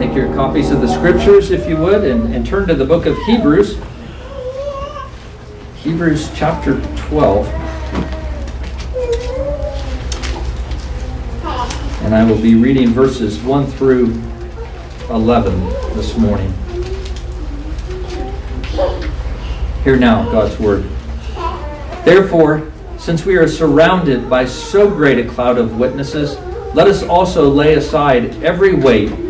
[0.00, 3.04] Take your copies of the scriptures, if you would, and, and turn to the book
[3.04, 3.76] of Hebrews.
[5.74, 7.46] Hebrews chapter 12.
[12.02, 14.06] And I will be reading verses 1 through
[15.10, 16.50] 11 this morning.
[19.84, 20.84] Hear now God's word.
[22.06, 26.38] Therefore, since we are surrounded by so great a cloud of witnesses,
[26.74, 29.29] let us also lay aside every weight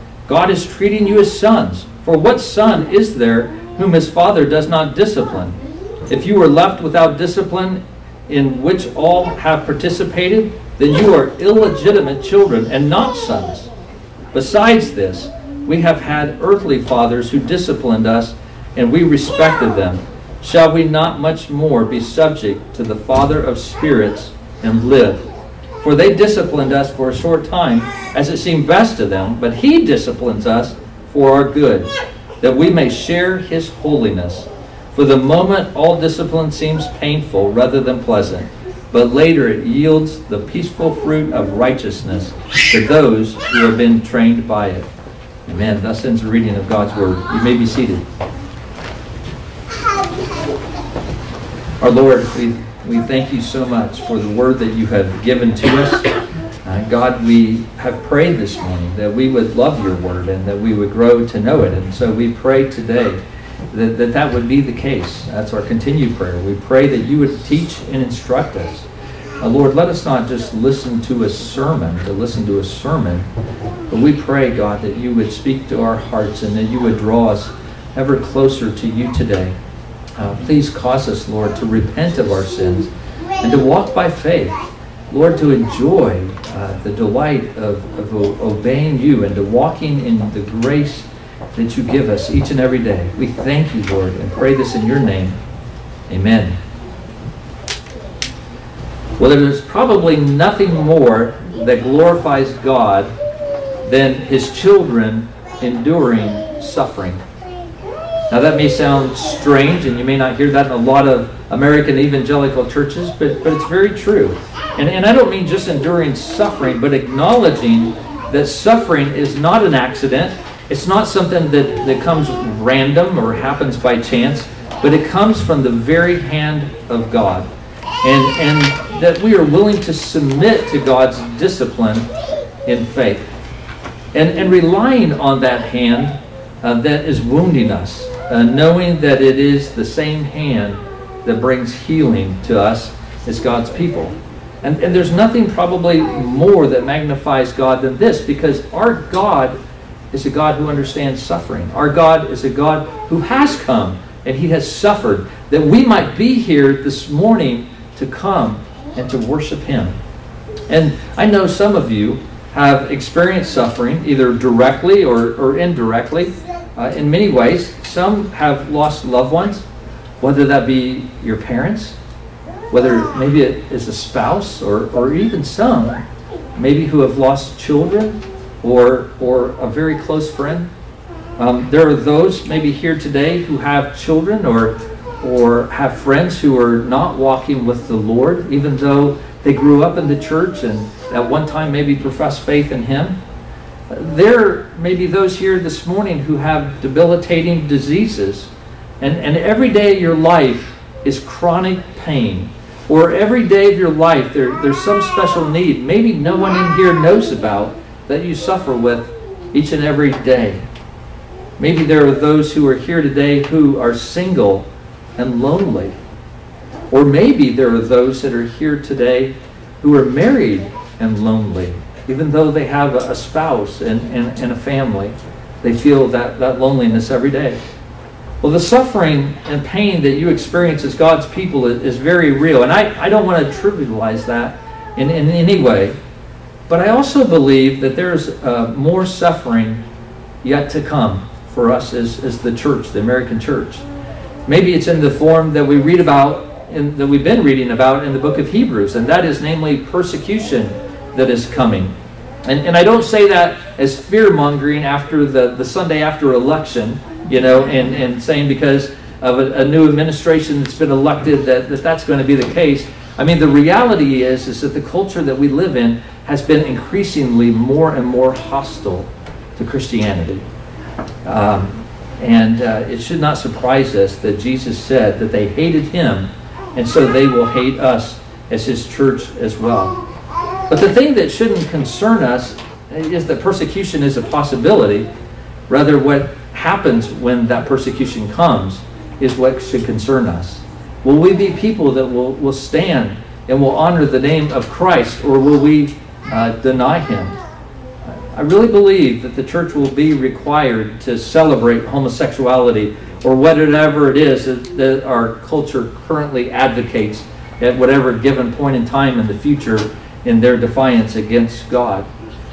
[0.31, 1.85] God is treating you as sons.
[2.05, 5.53] For what son is there whom his father does not discipline?
[6.09, 7.85] If you were left without discipline
[8.29, 13.69] in which all have participated, then you are illegitimate children and not sons.
[14.31, 15.29] Besides this,
[15.67, 18.33] we have had earthly fathers who disciplined us,
[18.77, 19.99] and we respected them.
[20.41, 24.31] Shall we not much more be subject to the Father of spirits
[24.63, 25.30] and live?
[25.83, 27.81] For they disciplined us for a short time,
[28.15, 30.75] as it seemed best to them, but He disciplines us
[31.11, 31.85] for our good,
[32.41, 34.47] that we may share his holiness.
[34.95, 38.49] For the moment, all discipline seems painful rather than pleasant,
[38.91, 42.33] but later it yields the peaceful fruit of righteousness
[42.71, 44.85] to those who have been trained by it.
[45.49, 45.81] Amen.
[45.81, 47.17] Thus ends the reading of God's word.
[47.35, 48.05] You may be seated.
[51.81, 52.55] Our Lord, we,
[52.85, 56.05] we thank you so much for the word that you have given to us.
[56.65, 60.57] Uh, God, we have prayed this morning that we would love your word and that
[60.57, 61.73] we would grow to know it.
[61.73, 63.23] And so we pray today
[63.73, 65.25] that that, that would be the case.
[65.27, 66.41] That's our continued prayer.
[66.43, 68.87] We pray that you would teach and instruct us.
[69.41, 73.23] Uh, Lord, let us not just listen to a sermon, to listen to a sermon,
[73.89, 76.97] but we pray, God, that you would speak to our hearts and that you would
[76.97, 77.51] draw us
[77.95, 79.53] ever closer to you today.
[80.17, 82.89] Uh, please cause us, Lord, to repent of our sins
[83.29, 84.53] and to walk by faith.
[85.11, 90.41] Lord, to enjoy uh, the delight of, of obeying you and to walking in the
[90.41, 91.07] grace
[91.55, 93.09] that you give us each and every day.
[93.17, 95.33] We thank you, Lord, and pray this in your name.
[96.09, 96.57] Amen.
[99.19, 101.35] Well, there's probably nothing more
[101.65, 103.05] that glorifies God
[103.91, 105.27] than his children
[105.61, 107.19] enduring suffering.
[108.31, 111.29] Now, that may sound strange, and you may not hear that in a lot of
[111.51, 114.37] American evangelical churches, but, but it's very true.
[114.77, 117.91] And, and I don't mean just enduring suffering, but acknowledging
[118.31, 120.39] that suffering is not an accident.
[120.69, 122.29] It's not something that, that comes
[122.61, 124.47] random or happens by chance,
[124.81, 127.45] but it comes from the very hand of God.
[127.83, 131.99] And, and that we are willing to submit to God's discipline
[132.65, 133.19] in faith.
[134.15, 136.19] And, and relying on that hand
[136.63, 140.73] uh, that is wounding us, uh, knowing that it is the same hand
[141.25, 142.95] that brings healing to us
[143.27, 144.09] as God's people.
[144.63, 149.59] And, and there's nothing probably more that magnifies God than this because our God
[150.13, 151.69] is a God who understands suffering.
[151.71, 156.15] Our God is a God who has come and he has suffered that we might
[156.15, 158.63] be here this morning to come
[158.95, 159.93] and to worship him.
[160.69, 162.19] And I know some of you
[162.53, 166.33] have experienced suffering either directly or, or indirectly
[166.81, 167.75] uh, in many ways.
[167.87, 169.61] Some have lost loved ones,
[170.19, 171.93] whether that be your parents,
[172.71, 176.05] whether maybe it is a spouse or, or even some,
[176.57, 178.23] maybe who have lost children
[178.63, 180.69] or, or a very close friend.
[181.37, 184.79] Um, there are those maybe here today who have children or,
[185.23, 189.97] or have friends who are not walking with the Lord, even though they grew up
[189.97, 190.79] in the church and
[191.13, 193.21] at one time maybe professed faith in Him.
[194.15, 198.49] There may be those here this morning who have debilitating diseases,
[199.01, 200.73] and, and every day of your life
[201.05, 202.49] is chronic pain
[202.89, 206.73] or every day of your life there, there's some special need maybe no one in
[206.75, 207.75] here knows about
[208.07, 209.09] that you suffer with
[209.55, 210.61] each and every day
[211.61, 214.65] Maybe there are those who are here today who are single
[215.19, 215.93] and lonely.
[216.91, 219.35] Or maybe there are those that are here today
[219.83, 220.61] who are married
[220.99, 221.71] and lonely.
[222.11, 225.13] Even though they have a spouse and, and, and a family,
[225.63, 227.57] they feel that, that loneliness every day.
[228.41, 232.63] Well, the suffering and pain that you experience as God's people is, is very real.
[232.63, 234.59] And I, I don't want to trivialize that
[234.97, 235.95] in, in any way.
[236.67, 239.81] But I also believe that there's uh, more suffering
[240.43, 243.77] yet to come for us as, as the church, the American church.
[244.49, 248.03] Maybe it's in the form that we read about, in, that we've been reading about
[248.03, 250.67] in the book of Hebrews, and that is namely persecution
[251.15, 251.93] that is coming.
[252.43, 256.99] And, and I don't say that as fear mongering after the, the Sunday after election
[257.31, 258.91] you know, and, and saying because
[259.21, 262.53] of a, a new administration that's been elected that, that that's going to be the
[262.53, 262.87] case.
[263.17, 266.65] I mean, the reality is, is that the culture that we live in has been
[266.65, 269.07] increasingly more and more hostile
[269.57, 270.41] to Christianity.
[271.25, 271.85] Um,
[272.19, 276.29] and uh, it should not surprise us that Jesus said that they hated him,
[276.75, 280.07] and so they will hate us as his church as well.
[280.71, 282.55] But the thing that shouldn't concern us
[282.91, 285.09] is that persecution is a possibility.
[285.67, 288.79] Rather, what happens when that persecution comes
[289.19, 290.63] is what should concern us.
[291.03, 295.25] Will we be people that will, will stand and will honor the name of Christ,
[295.25, 295.93] or will we
[296.27, 297.27] uh, deny him?
[298.37, 302.95] I really believe that the church will be required to celebrate homosexuality
[303.25, 307.25] or whatever it is that, that our culture currently advocates
[307.59, 309.77] at whatever given point in time in the future
[310.25, 312.05] in their defiance against God.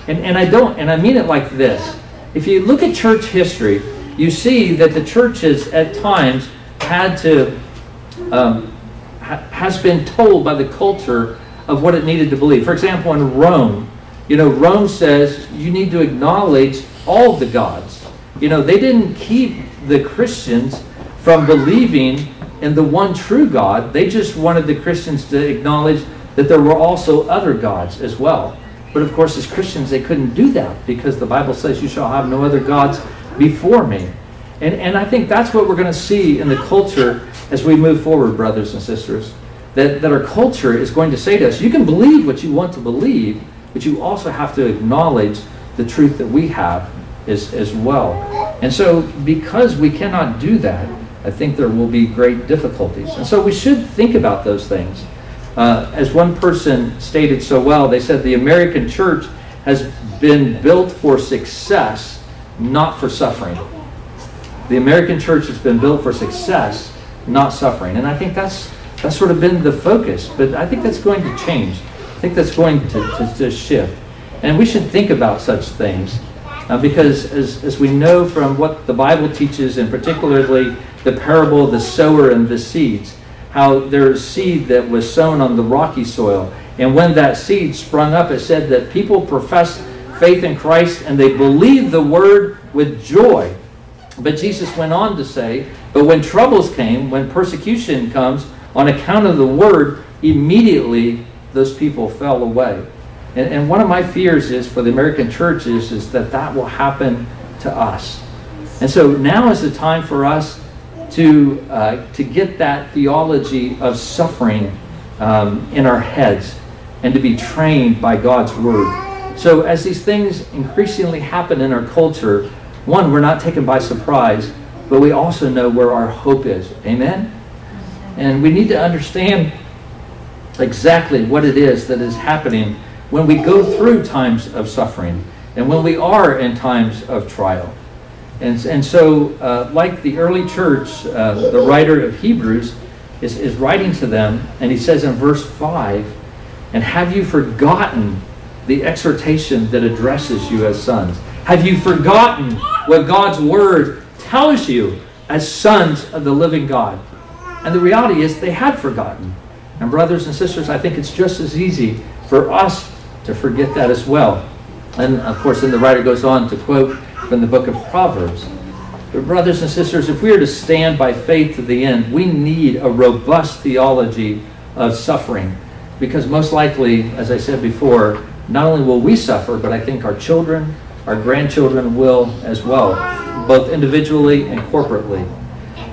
[0.07, 1.97] And, and I don't, and I mean it like this.
[2.35, 3.83] If you look at church history,
[4.17, 6.49] you see that the churches at times
[6.81, 7.59] had to,
[8.33, 8.73] um,
[9.21, 12.65] ha- has been told by the culture of what it needed to believe.
[12.65, 13.91] For example, in Rome,
[14.29, 18.05] you know, Rome says you need to acknowledge all the gods.
[18.41, 19.57] You know, they didn't keep
[19.87, 20.83] the Christians
[21.21, 23.93] from believing in the one true God.
[23.93, 26.05] They just wanted the Christians to acknowledge
[26.39, 28.57] that there were also other gods as well.
[28.95, 32.09] But of course, as Christians, they couldn't do that because the Bible says, You shall
[32.09, 33.01] have no other gods
[33.39, 34.09] before me.
[34.61, 37.75] And, and I think that's what we're going to see in the culture as we
[37.75, 39.35] move forward, brothers and sisters.
[39.75, 42.53] That, that our culture is going to say to us, you can believe what you
[42.53, 43.43] want to believe,
[43.73, 45.41] but you also have to acknowledge
[45.77, 46.89] the truth that we have
[47.27, 48.13] as, as well.
[48.63, 50.89] And so, because we cannot do that,
[51.25, 53.11] I think there will be great difficulties.
[53.17, 55.05] And so, we should think about those things.
[55.59, 59.27] Uh, as one person stated so well, they said the American church
[59.65, 62.19] has been built for success
[62.59, 63.57] not for suffering.
[64.69, 66.93] The American church has been built for success,
[67.27, 67.97] not suffering.
[67.97, 68.71] And I think that's
[69.03, 70.29] that's sort of been the focus.
[70.29, 71.77] But I think that's going to change.
[71.77, 73.97] I think that's going to, to, to shift.
[74.43, 76.19] And we should think about such things.
[76.69, 81.65] Uh, because as, as we know from what the Bible teaches, and particularly the parable
[81.65, 83.17] of the sower and the seeds,
[83.51, 86.53] how there's seed that was sown on the rocky soil.
[86.79, 89.81] And when that seed sprung up, it said that people professed
[90.19, 93.55] faith in Christ and they believed the word with joy.
[94.19, 99.27] But Jesus went on to say, But when troubles came, when persecution comes, on account
[99.27, 102.87] of the word, immediately those people fell away.
[103.35, 106.55] And, and one of my fears is for the American church is, is that that
[106.55, 107.27] will happen
[107.61, 108.23] to us.
[108.81, 110.58] And so now is the time for us
[111.13, 114.77] to, uh, to get that theology of suffering
[115.21, 116.59] um, in our heads
[117.03, 119.07] and to be trained by God's word.
[119.39, 122.49] So, as these things increasingly happen in our culture,
[122.87, 124.53] one, we're not taken by surprise,
[124.89, 126.73] but we also know where our hope is.
[126.85, 127.33] Amen?
[128.17, 129.53] And we need to understand
[130.59, 132.75] exactly what it is that is happening
[133.11, 135.25] when we go through times of suffering
[135.55, 137.73] and when we are in times of trial.
[138.41, 142.75] And, and so, uh, like the early church, uh, the writer of Hebrews
[143.21, 146.17] is, is writing to them, and he says in verse 5
[146.73, 148.21] And have you forgotten
[148.67, 151.19] the exhortation that addresses you as sons?
[151.45, 157.01] Have you forgotten what God's word tells you as sons of the living God?
[157.65, 159.35] And the reality is they had forgotten.
[159.81, 162.93] And brothers and sisters, I think it's just as easy for us
[163.25, 164.49] to forget that as well.
[164.97, 166.97] And of course, then the writer goes on to quote
[167.29, 168.49] from the book of Proverbs.
[169.13, 172.27] But brothers and sisters, if we are to stand by faith to the end, we
[172.27, 174.43] need a robust theology
[174.77, 175.57] of suffering.
[175.99, 180.05] Because most likely, as I said before, not only will we suffer, but I think
[180.05, 180.75] our children,
[181.07, 182.95] our grandchildren will as well,
[183.47, 185.27] both individually and corporately.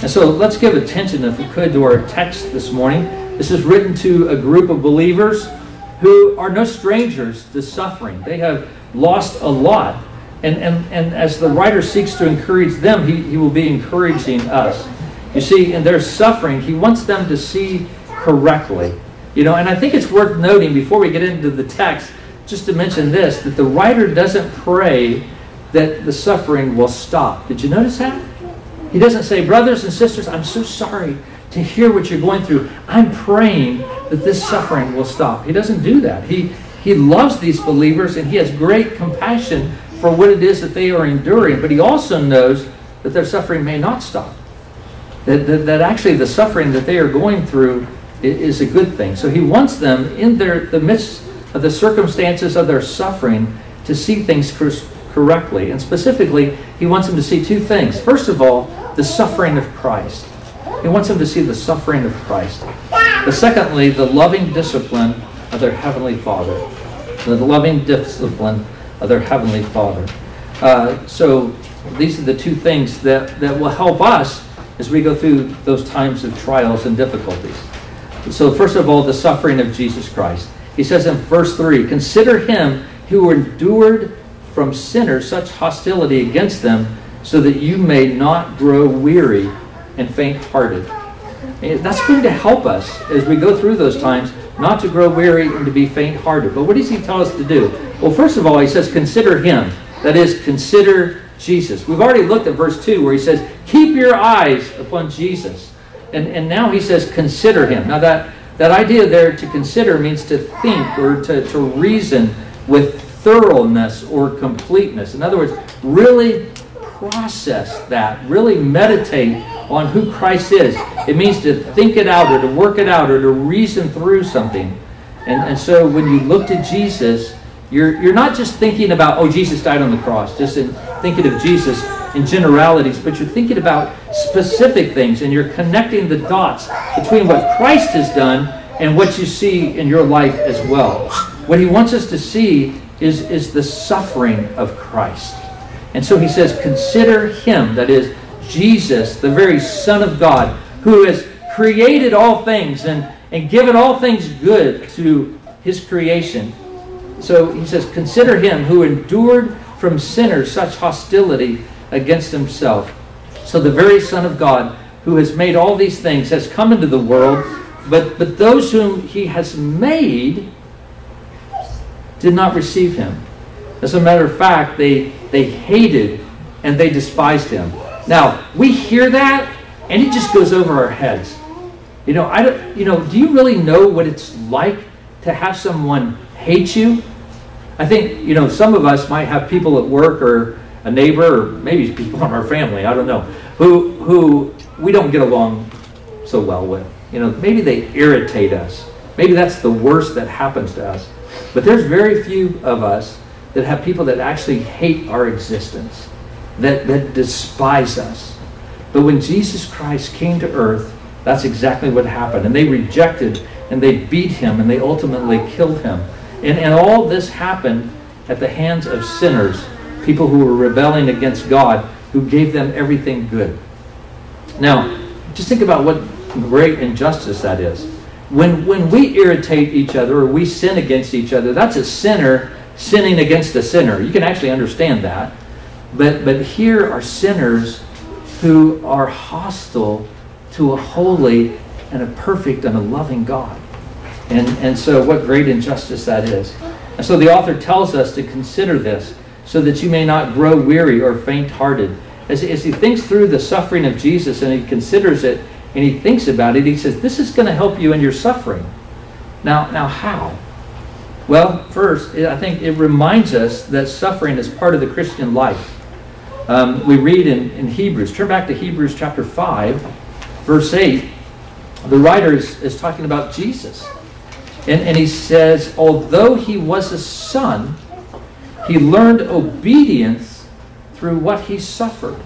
[0.02, 3.04] And so let's give attention, if we could, to our text this morning.
[3.38, 5.48] This is written to a group of believers
[6.02, 8.22] who are no strangers to suffering.
[8.22, 10.04] They have lost a lot.
[10.44, 14.42] And, and, and as the writer seeks to encourage them, he, he will be encouraging
[14.42, 14.88] us.
[15.34, 18.94] You see, in their suffering, he wants them to see correctly.
[19.34, 22.12] You know, and I think it's worth noting before we get into the text,
[22.48, 25.28] just to mention this, that the writer doesn't pray
[25.72, 27.48] that the suffering will stop.
[27.48, 28.22] Did you notice that?
[28.92, 31.18] He doesn't say, brothers and sisters, I'm so sorry
[31.52, 32.70] to hear what you're going through.
[32.88, 35.46] I'm praying that this suffering will stop.
[35.46, 36.24] He doesn't do that.
[36.24, 36.54] He,
[36.86, 40.92] he loves these believers and he has great compassion for what it is that they
[40.92, 42.70] are enduring, but he also knows
[43.02, 44.36] that their suffering may not stop.
[45.26, 47.88] That, that, that actually the suffering that they are going through
[48.22, 49.16] is, a good thing.
[49.16, 51.24] So he wants them in their, the midst
[51.56, 54.56] of the circumstances of their suffering to see things
[55.12, 55.72] correctly.
[55.72, 58.00] And specifically, he wants them to see two things.
[58.00, 58.66] First of all,
[58.96, 60.28] the suffering of Christ.
[60.84, 62.62] He wants them to see the suffering of Christ.
[62.92, 65.20] The secondly, the loving discipline
[65.52, 66.58] of their Heavenly Father.
[67.26, 68.66] The loving discipline
[69.00, 70.06] of their Heavenly Father.
[70.62, 71.48] Uh, so
[71.98, 74.48] these are the two things that, that will help us
[74.80, 77.58] as we go through those times of trials and difficulties.
[78.30, 80.50] So first of all, the suffering of Jesus Christ.
[80.76, 84.18] He says in verse 3, Consider him who endured
[84.54, 89.50] from sinners such hostility against them, so that you may not grow weary
[89.98, 90.86] and faint hearted.
[91.62, 95.48] That's going to help us as we go through those times not to grow weary
[95.48, 96.56] and to be faint hearted.
[96.56, 97.70] But what does he tell us to do?
[98.02, 99.72] Well, first of all, he says, Consider him.
[100.04, 101.88] That is, consider Jesus.
[101.88, 105.74] We've already looked at verse 2 where he says, Keep your eyes upon Jesus.
[106.14, 107.88] And, and now he says, Consider him.
[107.88, 112.34] Now, that, that idea there to consider means to think or to, to reason
[112.68, 115.16] with thoroughness or completeness.
[115.16, 120.76] In other words, really process that, really meditate on who Christ is.
[121.08, 124.24] It means to think it out or to work it out or to reason through
[124.24, 124.78] something.
[125.26, 127.36] And, and so when you look to Jesus,
[127.72, 131.28] you're, you're not just thinking about, oh, Jesus died on the cross, just in thinking
[131.28, 131.84] of Jesus
[132.16, 137.58] in generalities, but you're thinking about specific things and you're connecting the dots between what
[137.58, 138.48] Christ has done
[138.80, 141.10] and what you see in your life as well.
[141.48, 145.36] What he wants us to see is, is the suffering of Christ.
[145.94, 148.16] And so he says, consider him, that is,
[148.48, 154.00] Jesus, the very Son of God, who has created all things and, and given all
[154.00, 156.54] things good to his creation.
[157.20, 162.94] So he says, consider him who endured from sinners such hostility against himself.
[163.46, 164.76] So the very Son of God,
[165.06, 167.46] who has made all these things, has come into the world,
[167.90, 170.52] but, but those whom he has made
[172.20, 173.22] did not receive him.
[173.82, 176.20] As a matter of fact, they, they hated
[176.64, 177.72] and they despised him.
[178.08, 179.52] Now, we hear that
[179.90, 181.38] and it just goes over our heads.
[182.06, 184.80] You know, I don't, you know, do you really know what it's like
[185.24, 187.02] to have someone hate you?
[187.78, 191.42] I think, you know, some of us might have people at work or a neighbor
[191.42, 193.22] or maybe people from our family, I don't know,
[193.58, 195.70] who who we don't get along
[196.26, 196.86] so well with.
[197.12, 198.90] You know, maybe they irritate us.
[199.18, 201.10] Maybe that's the worst that happens to us.
[201.54, 203.20] But there's very few of us
[203.54, 206.10] that have people that actually hate our existence,
[206.60, 208.38] that, that despise us.
[208.94, 210.94] But when Jesus Christ came to earth,
[211.24, 212.46] that's exactly what happened.
[212.46, 216.02] And they rejected and they beat him and they ultimately killed him.
[216.44, 217.92] And, and all this happened
[218.30, 219.66] at the hands of sinners,
[220.04, 223.58] people who were rebelling against God, who gave them everything good.
[224.60, 225.02] Now,
[225.34, 227.86] just think about what great injustice that is.
[228.30, 232.56] When, when we irritate each other or we sin against each other, that's a sinner
[232.76, 234.02] sinning against a sinner.
[234.02, 235.34] You can actually understand that.
[235.98, 237.84] But, but here are sinners
[238.42, 240.08] who are hostile
[240.54, 241.58] to a holy
[241.92, 243.60] and a perfect and a loving God.
[244.30, 246.56] And, and so, what great injustice that is.
[246.98, 250.60] And so, the author tells us to consider this so that you may not grow
[250.60, 251.96] weary or faint hearted.
[252.28, 255.40] As, as he thinks through the suffering of Jesus and he considers it,
[255.76, 258.12] and he thinks about it, he says, This is going to help you in your
[258.12, 258.66] suffering.
[259.44, 260.36] Now, now how?
[261.28, 265.75] Well, first, I think it reminds us that suffering is part of the Christian life.
[266.48, 269.82] Um, we read in, in Hebrews, turn back to Hebrews chapter 5,
[270.44, 271.10] verse 8.
[271.88, 273.88] The writer is, is talking about Jesus.
[274.68, 277.76] And, and he says, Although he was a son,
[278.68, 280.48] he learned obedience
[280.94, 282.20] through what he suffered.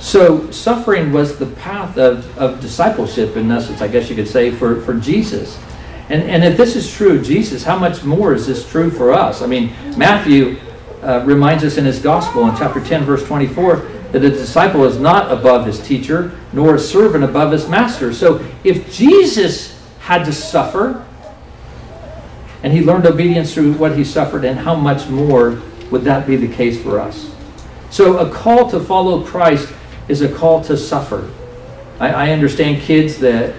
[0.00, 4.50] So suffering was the path of, of discipleship, in essence, I guess you could say,
[4.50, 5.56] for, for Jesus.
[6.08, 9.40] And, and if this is true, Jesus, how much more is this true for us?
[9.40, 10.58] I mean, Matthew
[11.02, 13.76] uh, reminds us in his gospel in chapter 10, verse 24,
[14.12, 18.12] that a disciple is not above his teacher, nor a servant above his master.
[18.12, 21.04] So if Jesus had to suffer,
[22.62, 26.36] and he learned obedience through what he suffered, and how much more would that be
[26.36, 27.34] the case for us?
[27.90, 29.70] So, a call to follow Christ
[30.08, 31.30] is a call to suffer.
[32.00, 33.54] I, I understand, kids, that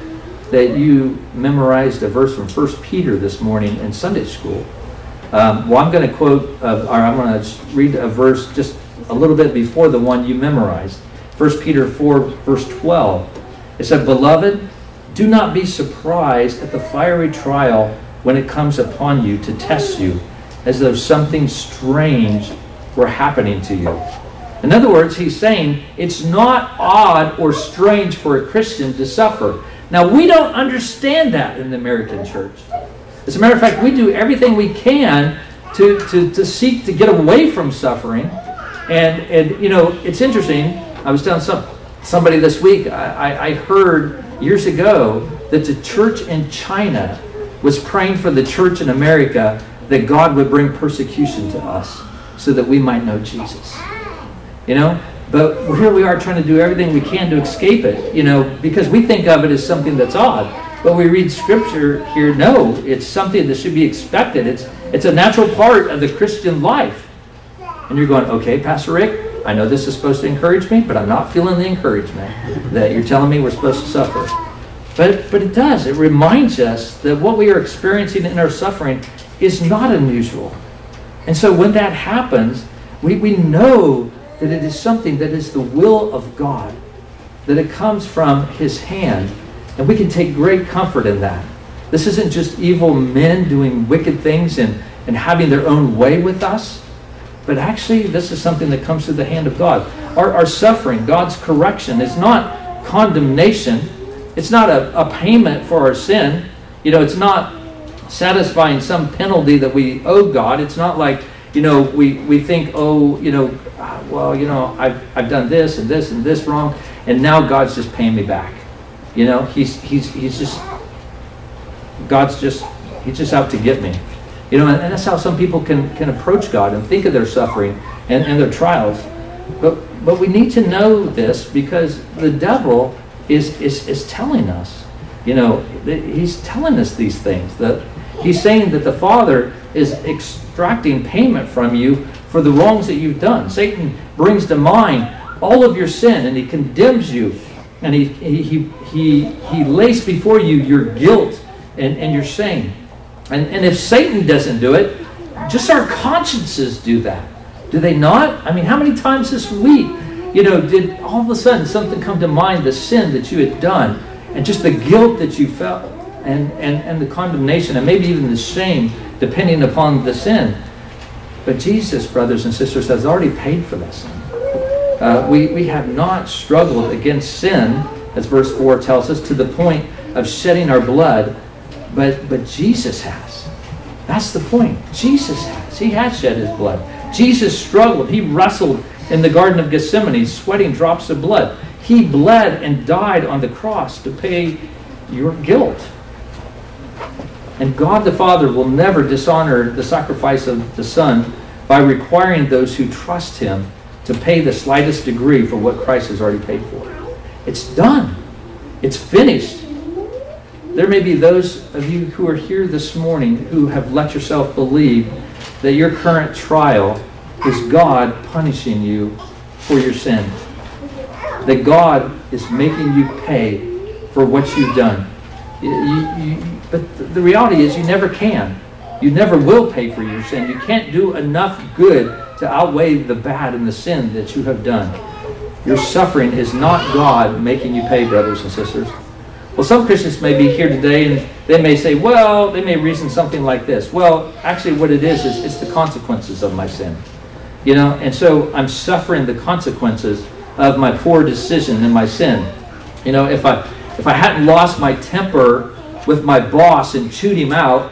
[0.54, 4.64] that you memorized a verse from 1 Peter this morning in Sunday school.
[5.34, 8.78] Um, well, I'm going to quote, uh, or I'm going to read a verse just
[9.10, 11.00] a little bit before the one you memorized.
[11.38, 13.44] 1 Peter 4, verse 12.
[13.80, 14.70] It said, Beloved,
[15.16, 20.00] do not be surprised at the fiery trial when it comes upon you to test
[20.00, 20.20] you,
[20.66, 22.52] as though something strange
[22.96, 24.00] were happening to you.
[24.62, 29.64] In other words, he's saying it's not odd or strange for a Christian to suffer.
[29.90, 32.60] Now, we don't understand that in the American church.
[33.26, 35.40] As a matter of fact, we do everything we can
[35.76, 38.26] to, to, to seek to get away from suffering.
[38.90, 40.78] And, and, you know, it's interesting.
[41.06, 41.66] I was telling some,
[42.04, 47.20] somebody this week, I, I heard years ago that the church in China
[47.62, 52.02] was praying for the church in America that God would bring persecution to us
[52.38, 53.78] so that we might know Jesus.
[54.68, 55.02] You know,
[55.32, 58.58] but here we are trying to do everything we can to escape it, you know,
[58.62, 60.48] because we think of it as something that's odd.
[60.84, 64.46] But we read scripture here, no, it's something that should be expected.
[64.46, 67.08] It's, it's a natural part of the Christian life.
[67.90, 70.98] And you're going, okay, Pastor Rick, I know this is supposed to encourage me, but
[70.98, 74.28] I'm not feeling the encouragement that you're telling me we're supposed to suffer.
[74.98, 75.88] But, but it does.
[75.88, 79.04] It reminds us that what we are experiencing in our suffering
[79.40, 80.56] is not unusual.
[81.28, 82.66] And so when that happens,
[83.02, 86.76] we, we know that it is something that is the will of God,
[87.46, 89.32] that it comes from His hand,
[89.78, 91.44] and we can take great comfort in that.
[91.92, 96.44] This isn't just evil men doing wicked things and, and having their own way with
[96.44, 96.84] us,
[97.46, 99.86] but actually, this is something that comes through the hand of God.
[100.18, 103.90] Our, our suffering, God's correction, is not condemnation,
[104.36, 106.46] it's not a, a payment for our sin.
[106.84, 107.62] You know, it's not
[108.10, 110.60] satisfying some penalty that we owe God.
[110.60, 114.76] It's not like, you know, we, we think, oh, you know, ah, well, you know,
[114.80, 116.74] I've, I've done this and this and this wrong,
[117.06, 118.54] and now God's just paying me back.
[119.16, 120.60] You know, he's, he's, he's just,
[122.08, 122.66] God's just,
[123.04, 123.98] he's just out to get me.
[124.50, 127.14] You know, and, and that's how some people can, can approach God and think of
[127.14, 129.04] their suffering and, and their trials.
[129.62, 132.98] But, but we need to know this because the devil
[133.30, 134.86] is, is, is telling us,
[135.26, 137.56] you know, he's telling us these things.
[137.58, 137.82] That
[138.22, 143.20] he's saying that the Father is extracting payment from you for the wrongs that you've
[143.20, 143.50] done.
[143.50, 147.32] Satan brings to mind all of your sin and he condemns you
[147.84, 151.40] and he, he, he, he lays before you your guilt
[151.78, 152.74] and, and your shame.
[153.30, 155.06] And, and if Satan doesn't do it,
[155.50, 157.28] just our consciences do that.
[157.72, 158.46] Do they not?
[158.46, 159.88] I mean, how many times this week,
[160.34, 163.46] you know, did all of a sudden something come to mind, the sin that you
[163.46, 164.00] had done,
[164.34, 165.92] and just the guilt that you felt,
[166.24, 170.56] and, and, and the condemnation, and maybe even the shame, depending upon the sin.
[171.46, 174.23] But Jesus, brothers and sisters, has already paid for that sin.
[175.04, 177.74] Uh, we, we have not struggled against sin,
[178.16, 179.86] as verse 4 tells us, to the point
[180.16, 181.36] of shedding our blood,
[181.94, 183.50] but, but Jesus has.
[184.08, 184.80] That's the point.
[184.94, 185.78] Jesus has.
[185.78, 187.14] He has shed his blood.
[187.14, 188.10] Jesus struggled.
[188.10, 191.58] He wrestled in the Garden of Gethsemane, sweating drops of blood.
[191.82, 194.58] He bled and died on the cross to pay
[195.12, 195.86] your guilt.
[197.60, 201.34] And God the Father will never dishonor the sacrifice of the Son
[201.68, 203.70] by requiring those who trust Him
[204.06, 207.18] to pay the slightest degree for what Christ has already paid for.
[207.46, 208.16] It's done,
[208.82, 209.64] it's finished.
[210.74, 214.56] There may be those of you who are here this morning who have let yourself
[214.56, 215.14] believe
[215.62, 217.02] that your current trial
[217.46, 219.16] is God punishing you
[219.60, 220.30] for your sin.
[221.46, 225.10] That God is making you pay for what you've done.
[225.62, 225.72] You,
[226.18, 228.60] you, but the reality is, you never can.
[229.04, 230.50] You never will pay for your sin.
[230.50, 232.06] You can't do enough good
[232.38, 234.98] to outweigh the bad and the sin that you have done.
[235.66, 238.88] Your suffering is not God making you pay, brothers and sisters.
[239.58, 243.10] Well, some Christians may be here today and they may say, well, they may reason
[243.10, 243.92] something like this.
[243.92, 246.96] Well, actually, what it is, is it's the consequences of my sin.
[247.66, 252.50] You know, and so I'm suffering the consequences of my poor decision and my sin.
[253.04, 257.38] You know, if I if I hadn't lost my temper with my boss and chewed
[257.38, 257.92] him out,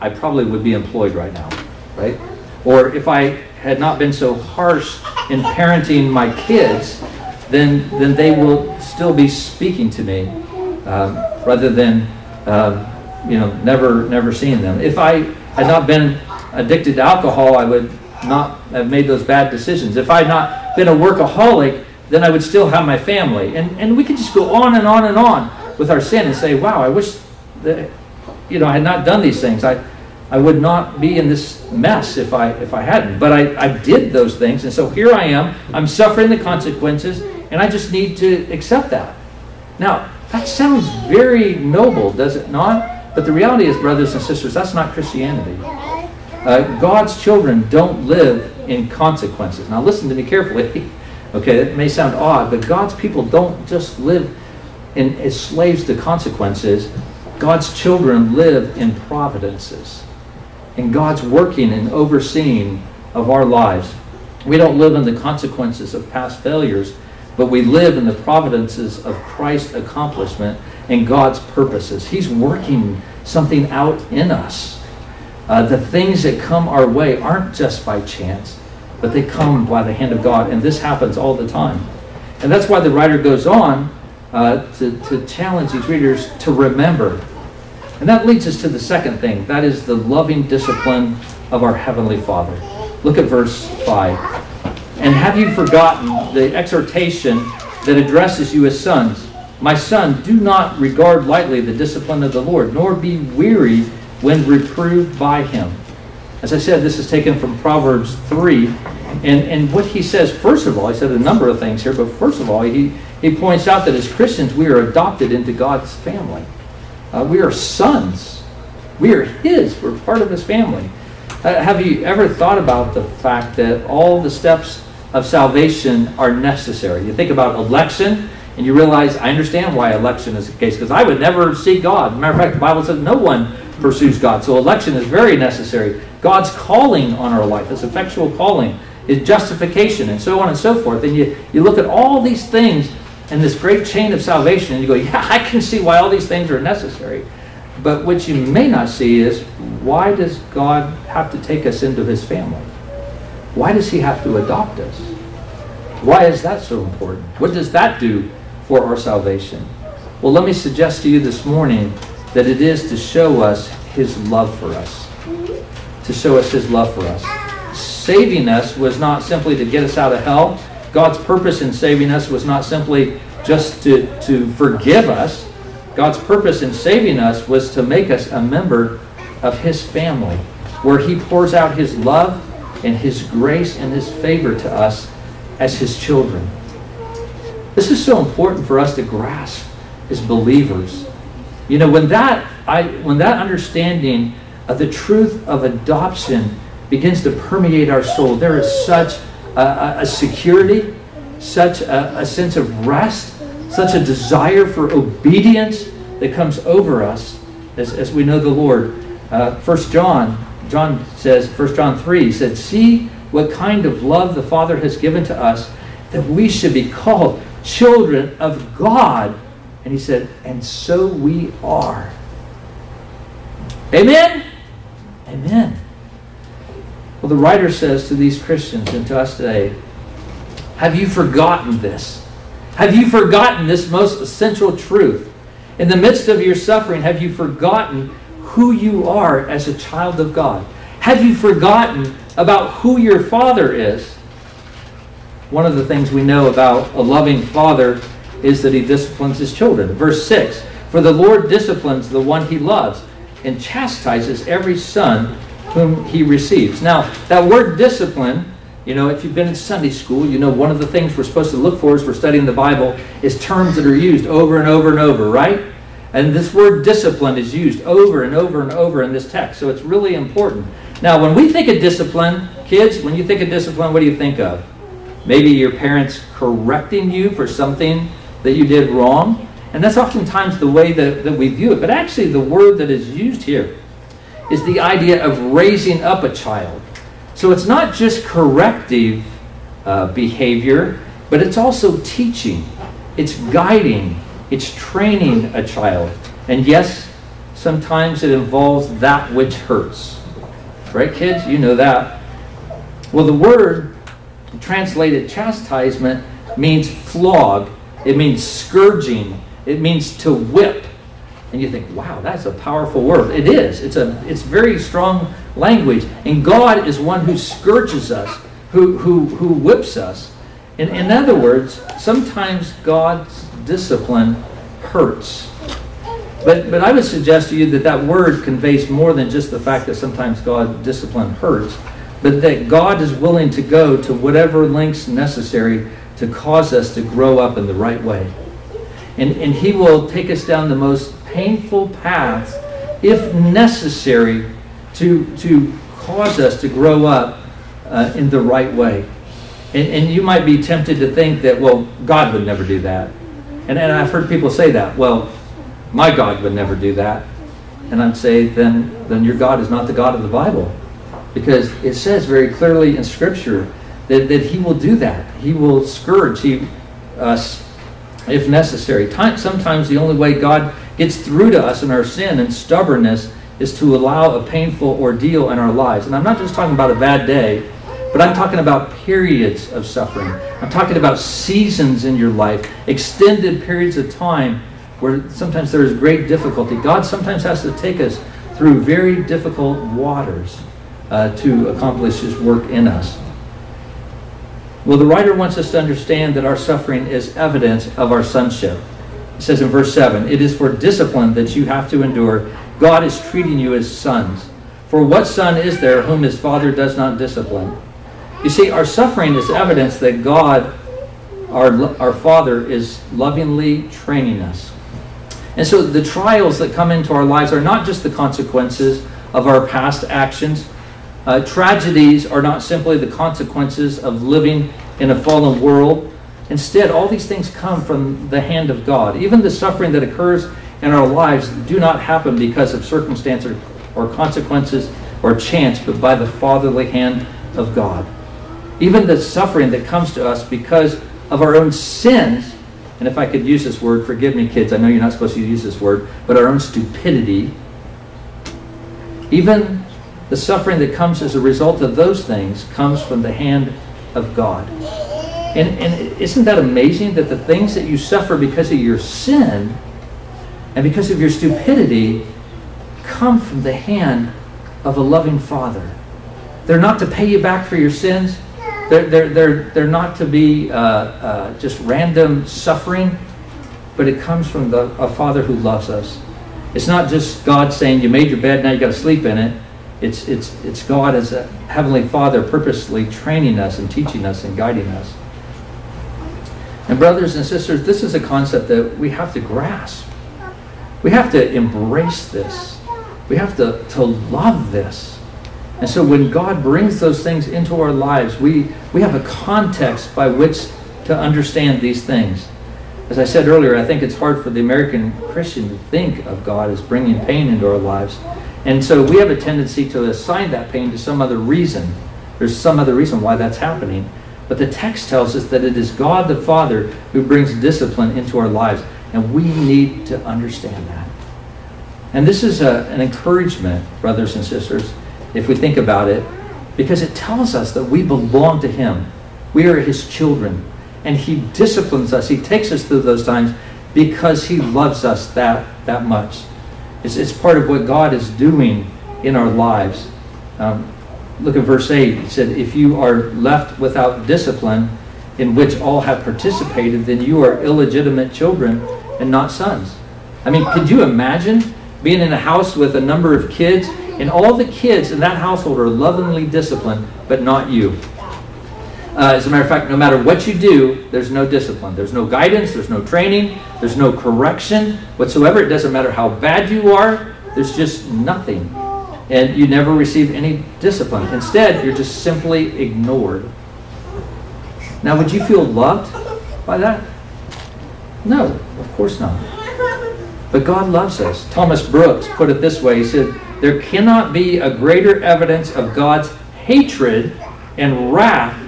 [0.00, 1.48] I probably would be employed right now,
[1.96, 2.18] right?
[2.64, 4.98] Or if I had not been so harsh
[5.30, 7.02] in parenting my kids,
[7.50, 10.28] then then they will still be speaking to me
[10.86, 12.06] um, rather than
[12.46, 12.86] um,
[13.28, 14.80] you know never never seeing them.
[14.80, 15.22] If I
[15.54, 16.18] had not been
[16.52, 17.90] addicted to alcohol, I would
[18.24, 19.96] not have made those bad decisions.
[19.96, 23.56] If I had not been a workaholic, then I would still have my family.
[23.56, 26.36] And and we could just go on and on and on with our sin and
[26.36, 27.16] say, wow, I wish
[27.62, 27.90] that,
[28.50, 29.64] you know, I had not done these things.
[29.64, 29.82] I,
[30.30, 33.18] I would not be in this mess if I if I hadn't.
[33.18, 35.54] But I, I did those things, and so here I am.
[35.74, 39.16] I'm suffering the consequences, and I just need to accept that.
[39.78, 43.14] Now, that sounds very noble, does it not?
[43.14, 45.58] But the reality is, brothers and sisters, that's not Christianity.
[45.64, 49.68] Uh, God's children don't live in consequences.
[49.68, 50.88] Now, listen to me carefully.
[51.34, 54.36] okay, it may sound odd, but God's people don't just live
[54.94, 56.90] in, as slaves to consequences.
[57.40, 60.04] God's children live in providences
[60.76, 62.82] and God's working and overseeing
[63.14, 63.94] of our lives.
[64.44, 66.94] We don't live in the consequences of past failures,
[67.38, 72.08] but we live in the providences of Christ's accomplishment and God's purposes.
[72.08, 74.84] He's working something out in us.
[75.48, 78.60] Uh, the things that come our way aren't just by chance,
[79.00, 81.84] but they come by the hand of God, and this happens all the time.
[82.40, 83.94] And that's why the writer goes on
[84.32, 87.24] uh, to, to challenge these readers to remember
[88.00, 91.16] and that leads us to the second thing that is the loving discipline
[91.50, 92.56] of our Heavenly Father.
[93.04, 94.18] Look at verse 5.
[94.98, 97.36] And have you forgotten the exhortation
[97.84, 99.28] that addresses you as sons?
[99.60, 103.82] My son, do not regard lightly the discipline of the Lord, nor be weary
[104.22, 105.70] when reproved by him.
[106.42, 108.68] As I said, this is taken from Proverbs 3.
[108.68, 111.92] And, and what he says, first of all, he said a number of things here,
[111.92, 115.52] but first of all, he, he points out that as Christians, we are adopted into
[115.52, 116.44] God's family.
[117.12, 118.42] Uh, we are sons.
[119.00, 119.80] We are His.
[119.82, 120.88] We're part of His family.
[121.42, 126.32] Uh, have you ever thought about the fact that all the steps of salvation are
[126.32, 127.04] necessary?
[127.04, 130.92] You think about election, and you realize, I understand why election is the case, because
[130.92, 132.16] I would never seek God.
[132.16, 134.44] matter of fact, the Bible says no one pursues God.
[134.44, 136.00] So election is very necessary.
[136.20, 140.80] God's calling on our life, His effectual calling, His justification, and so on and so
[140.80, 141.02] forth.
[141.02, 142.92] And you, you look at all these things
[143.30, 146.10] and this great chain of salvation, and you go, yeah, I can see why all
[146.10, 147.24] these things are necessary.
[147.82, 149.42] But what you may not see is
[149.82, 152.60] why does God have to take us into his family?
[153.54, 154.98] Why does he have to adopt us?
[156.02, 157.24] Why is that so important?
[157.40, 158.30] What does that do
[158.66, 159.66] for our salvation?
[160.22, 161.92] Well, let me suggest to you this morning
[162.34, 165.08] that it is to show us his love for us.
[166.04, 167.78] To show us his love for us.
[167.78, 170.58] Saving us was not simply to get us out of hell,
[170.92, 175.48] God's purpose in saving us was not simply just to, to forgive us.
[175.94, 179.00] God's purpose in saving us was to make us a member
[179.42, 180.36] of His family,
[180.82, 182.44] where He pours out His love
[182.84, 185.10] and His grace and His favor to us
[185.58, 186.48] as His children.
[187.74, 189.66] This is so important for us to grasp
[190.10, 191.06] as believers.
[191.68, 194.34] You know, when that, I, when that understanding
[194.66, 199.18] of the truth of adoption begins to permeate our soul, there is such
[199.56, 200.94] a, a security,
[201.38, 203.34] such a, a sense of rest,
[203.70, 207.38] such a desire for obedience that comes over us
[207.76, 209.04] as, as we know the Lord.
[209.30, 214.34] Uh, First John, John says, First John 3, he said, See what kind of love
[214.34, 215.70] the Father has given to us
[216.10, 219.38] that we should be called children of God.
[219.84, 222.12] And he said, and so we are.
[223.94, 224.44] Amen?
[225.28, 225.78] Amen.
[227.20, 229.74] Well, the writer says to these Christians and to us today,
[230.76, 232.26] have you forgotten this?
[232.76, 235.30] Have you forgotten this most essential truth?
[235.78, 238.08] In the midst of your suffering, have you forgotten
[238.40, 240.64] who you are as a child of God?
[241.00, 244.14] Have you forgotten about who your father is?
[245.50, 248.00] One of the things we know about a loving father
[248.42, 249.92] is that he disciplines his children.
[249.92, 253.02] Verse 6 For the Lord disciplines the one he loves
[253.44, 255.38] and chastises every son
[255.72, 256.82] whom he receives.
[256.82, 258.52] Now, that word discipline,
[258.84, 261.24] you know, if you've been in Sunday school, you know one of the things we're
[261.24, 264.58] supposed to look for as we're studying the Bible is terms that are used over
[264.58, 265.60] and over and over, right?
[266.12, 269.68] And this word discipline is used over and over and over in this text, so
[269.68, 270.66] it's really important.
[271.02, 274.16] Now, when we think of discipline, kids, when you think of discipline, what do you
[274.16, 274.64] think of?
[275.24, 278.08] Maybe your parents correcting you for something
[278.42, 279.46] that you did wrong.
[279.72, 281.80] And that's oftentimes the way that, that we view it.
[281.80, 283.78] But actually, the word that is used here
[284.50, 286.82] is the idea of raising up a child.
[287.34, 289.24] So it's not just corrective
[289.84, 292.64] uh, behavior, but it's also teaching,
[293.16, 296.10] it's guiding, it's training a child.
[296.48, 297.08] And yes,
[297.54, 300.20] sometimes it involves that which hurts.
[300.92, 301.46] Right, kids?
[301.46, 302.20] You know that.
[303.12, 303.96] Well, the word
[304.60, 306.24] translated chastisement
[306.56, 307.70] means flog,
[308.04, 310.84] it means scourging, it means to whip.
[311.52, 313.32] And you think, wow, that's a powerful word.
[313.32, 313.82] It is.
[313.82, 316.06] It's a it's very strong language.
[316.24, 320.32] And God is one who scourges us, who who who whips us.
[320.78, 324.34] In, in other words, sometimes God's discipline
[324.80, 325.50] hurts.
[326.44, 329.60] But, but I would suggest to you that that word conveys more than just the
[329.60, 331.76] fact that sometimes God's discipline hurts,
[332.22, 337.02] but that God is willing to go to whatever lengths necessary to cause us to
[337.02, 338.32] grow up in the right way.
[339.18, 342.54] And, and He will take us down the most painful paths,
[343.02, 344.50] if necessary,
[344.94, 347.38] to, to cause us to grow up
[347.86, 349.08] uh, in the right way.
[349.72, 353.10] And, and you might be tempted to think that, well, God would never do that.
[353.68, 354.96] And, and I've heard people say that.
[354.96, 355.32] Well,
[355.92, 357.24] my God would never do that.
[357.90, 360.72] And I'd say, then, then your God is not the God of the Bible.
[361.34, 363.72] Because it says very clearly in Scripture
[364.08, 365.32] that, that He will do that.
[365.36, 366.66] He will scourge he,
[367.16, 367.64] us
[368.26, 369.08] if necessary.
[369.08, 373.32] Time, sometimes the only way God gets through to us in our sin and stubbornness
[373.58, 376.04] is to allow a painful ordeal in our lives.
[376.04, 377.66] And I'm not just talking about a bad day,
[378.12, 380.30] but I'm talking about periods of suffering.
[380.60, 384.60] I'm talking about seasons in your life, extended periods of time
[384.98, 386.76] where sometimes there is great difficulty.
[386.76, 388.22] God sometimes has to take us
[388.56, 390.60] through very difficult waters
[391.08, 393.18] uh, to accomplish His work in us.
[394.84, 398.78] Well, the writer wants us to understand that our suffering is evidence of our sonship.
[399.40, 402.54] It says in verse 7 It is for discipline that you have to endure.
[402.78, 404.50] God is treating you as sons.
[404.88, 407.74] For what son is there whom his father does not discipline?
[408.44, 410.78] You see, our suffering is evidence that God,
[411.48, 414.72] our, our Father, is lovingly training us.
[415.56, 419.46] And so the trials that come into our lives are not just the consequences of
[419.46, 420.68] our past actions.
[421.24, 426.12] Uh, tragedies are not simply the consequences of living in a fallen world.
[426.50, 429.16] Instead, all these things come from the hand of God.
[429.16, 430.46] Even the suffering that occurs
[430.82, 433.58] in our lives do not happen because of circumstance or,
[433.94, 438.04] or consequences or chance, but by the fatherly hand of God.
[438.80, 442.54] Even the suffering that comes to us because of our own sins,
[442.98, 445.34] and if I could use this word, forgive me, kids, I know you're not supposed
[445.34, 447.52] to use this word, but our own stupidity,
[449.30, 449.84] even
[450.30, 453.72] the suffering that comes as a result of those things comes from the hand
[454.14, 454.68] of God.
[455.56, 459.76] And, and isn't that amazing that the things that you suffer because of your sin
[460.76, 462.24] and because of your stupidity
[463.02, 464.32] come from the hand
[464.84, 465.90] of a loving Father?
[466.66, 468.38] They're not to pay you back for your sins.
[468.88, 473.18] They're, they're, they're, they're not to be uh, uh, just random suffering,
[473.96, 476.20] but it comes from the, a Father who loves us.
[476.74, 479.36] It's not just God saying, You made your bed, now you got to sleep in
[479.36, 479.60] it.
[480.00, 484.56] It's, it's, it's God as a Heavenly Father purposely training us and teaching us and
[484.56, 485.12] guiding us.
[486.90, 490.08] And, brothers and sisters, this is a concept that we have to grasp.
[491.04, 492.80] We have to embrace this.
[493.28, 495.16] We have to, to love this.
[495.78, 500.16] And so when God brings those things into our lives, we, we have a context
[500.16, 500.66] by which
[501.04, 502.48] to understand these things.
[503.08, 506.44] As I said earlier, I think it's hard for the American Christian to think of
[506.44, 508.18] God as bringing pain into our lives.
[508.64, 511.94] And so we have a tendency to assign that pain to some other reason.
[512.40, 514.10] There's some other reason why that's happening.
[514.50, 518.36] But the text tells us that it is God the Father who brings discipline into
[518.36, 518.82] our lives.
[519.12, 521.08] And we need to understand that.
[522.12, 524.92] And this is a, an encouragement, brothers and sisters,
[525.34, 526.24] if we think about it,
[526.76, 529.06] because it tells us that we belong to Him.
[529.54, 530.68] We are His children.
[531.04, 532.26] And He disciplines us.
[532.26, 533.54] He takes us through those times
[533.94, 536.40] because He loves us that, that much.
[537.04, 538.90] It's, it's part of what God is doing
[539.22, 540.10] in our lives.
[540.58, 540.92] Um,
[541.42, 542.18] look at verse 8.
[542.18, 544.90] It said, If you are left without discipline,
[545.38, 548.86] in which all have participated, then you are illegitimate children
[549.18, 549.96] and not sons.
[550.44, 554.30] I mean, could you imagine being in a house with a number of kids and
[554.30, 557.96] all the kids in that household are lovingly disciplined, but not you.
[559.16, 561.96] Uh, as a matter of fact, no matter what you do, there's no discipline.
[561.96, 562.72] There's no guidance.
[562.72, 563.58] There's no training.
[563.80, 565.60] There's no correction whatsoever.
[565.62, 567.34] It doesn't matter how bad you are.
[567.54, 568.72] There's just nothing.
[569.30, 571.32] And you never receive any discipline.
[571.32, 573.48] Instead, you're just simply ignored.
[575.02, 576.12] Now, would you feel loved
[576.66, 577.02] by that?
[578.24, 579.40] No, of course not.
[580.52, 581.48] But God loves us.
[581.50, 585.94] Thomas Brooks put it this way He said, there cannot be a greater evidence of
[585.94, 586.32] God's
[586.64, 587.38] hatred
[587.76, 588.58] and wrath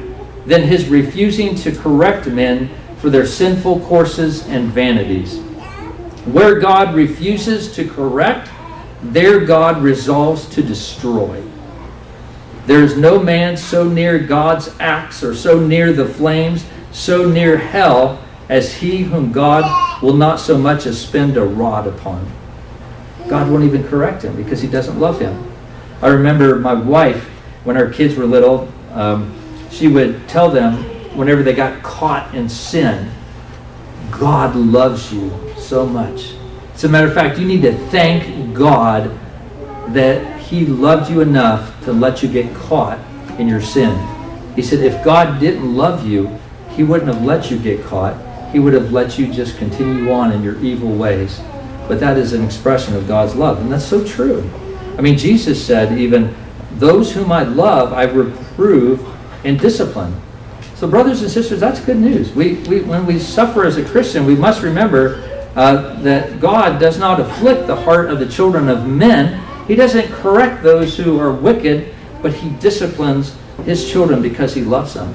[0.44, 5.38] than his refusing to correct men for their sinful courses and vanities.
[6.26, 8.48] Where God refuses to correct,
[9.02, 11.42] there God resolves to destroy.
[12.66, 17.56] There is no man so near God's axe or so near the flames, so near
[17.56, 22.30] hell, as he whom God will not so much as spend a rod upon.
[23.28, 25.50] God won't even correct him because he doesn't love him.
[26.00, 27.24] I remember my wife,
[27.64, 29.34] when our kids were little, um,
[29.70, 30.84] she would tell them
[31.16, 33.10] whenever they got caught in sin,
[34.10, 36.34] God loves you so much.
[36.82, 39.16] As a matter of fact, you need to thank God
[39.90, 42.98] that He loved you enough to let you get caught
[43.38, 43.96] in your sin.
[44.56, 46.36] He said, if God didn't love you,
[46.70, 48.16] He wouldn't have let you get caught.
[48.50, 51.40] He would have let you just continue on in your evil ways.
[51.86, 53.60] But that is an expression of God's love.
[53.60, 54.42] And that's so true.
[54.98, 56.34] I mean, Jesus said, even,
[56.78, 59.08] those whom I love, I reprove
[59.44, 60.20] and discipline.
[60.74, 62.32] So, brothers and sisters, that's good news.
[62.32, 66.98] We, we, when we suffer as a Christian, we must remember uh, that God does
[66.98, 69.42] not afflict the heart of the children of men.
[69.66, 74.94] He doesn't correct those who are wicked, but He disciplines His children because He loves
[74.94, 75.14] them.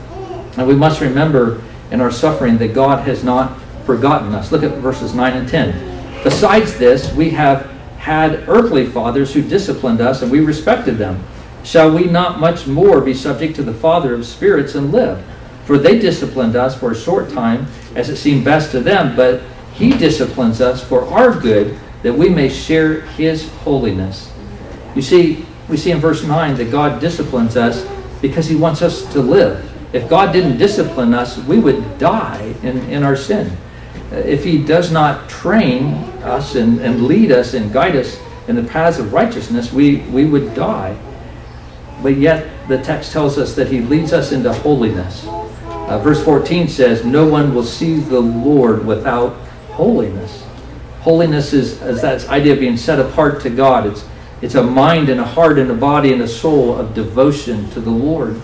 [0.57, 4.51] And we must remember in our suffering that God has not forgotten us.
[4.51, 6.23] Look at verses 9 and 10.
[6.23, 7.65] Besides this, we have
[7.97, 11.23] had earthly fathers who disciplined us, and we respected them.
[11.63, 15.23] Shall we not much more be subject to the Father of spirits and live?
[15.65, 19.41] For they disciplined us for a short time, as it seemed best to them, but
[19.77, 24.33] he disciplines us for our good, that we may share His holiness.
[24.95, 27.85] You see, we see in verse 9 that God disciplines us
[28.19, 29.63] because He wants us to live.
[29.93, 33.55] If God didn't discipline us, we would die in, in our sin.
[34.11, 38.63] If He does not train us and, and lead us and guide us in the
[38.63, 40.97] paths of righteousness, we, we would die.
[42.01, 45.27] But yet, the text tells us that He leads us into holiness.
[45.27, 49.37] Uh, verse 14 says, No one will see the Lord without
[49.77, 50.43] holiness.
[51.01, 53.85] Holiness is, is that idea of being set apart to God.
[53.85, 54.03] It's,
[54.41, 57.79] it's a mind and a heart and a body and a soul of devotion to
[57.79, 58.41] the Lord.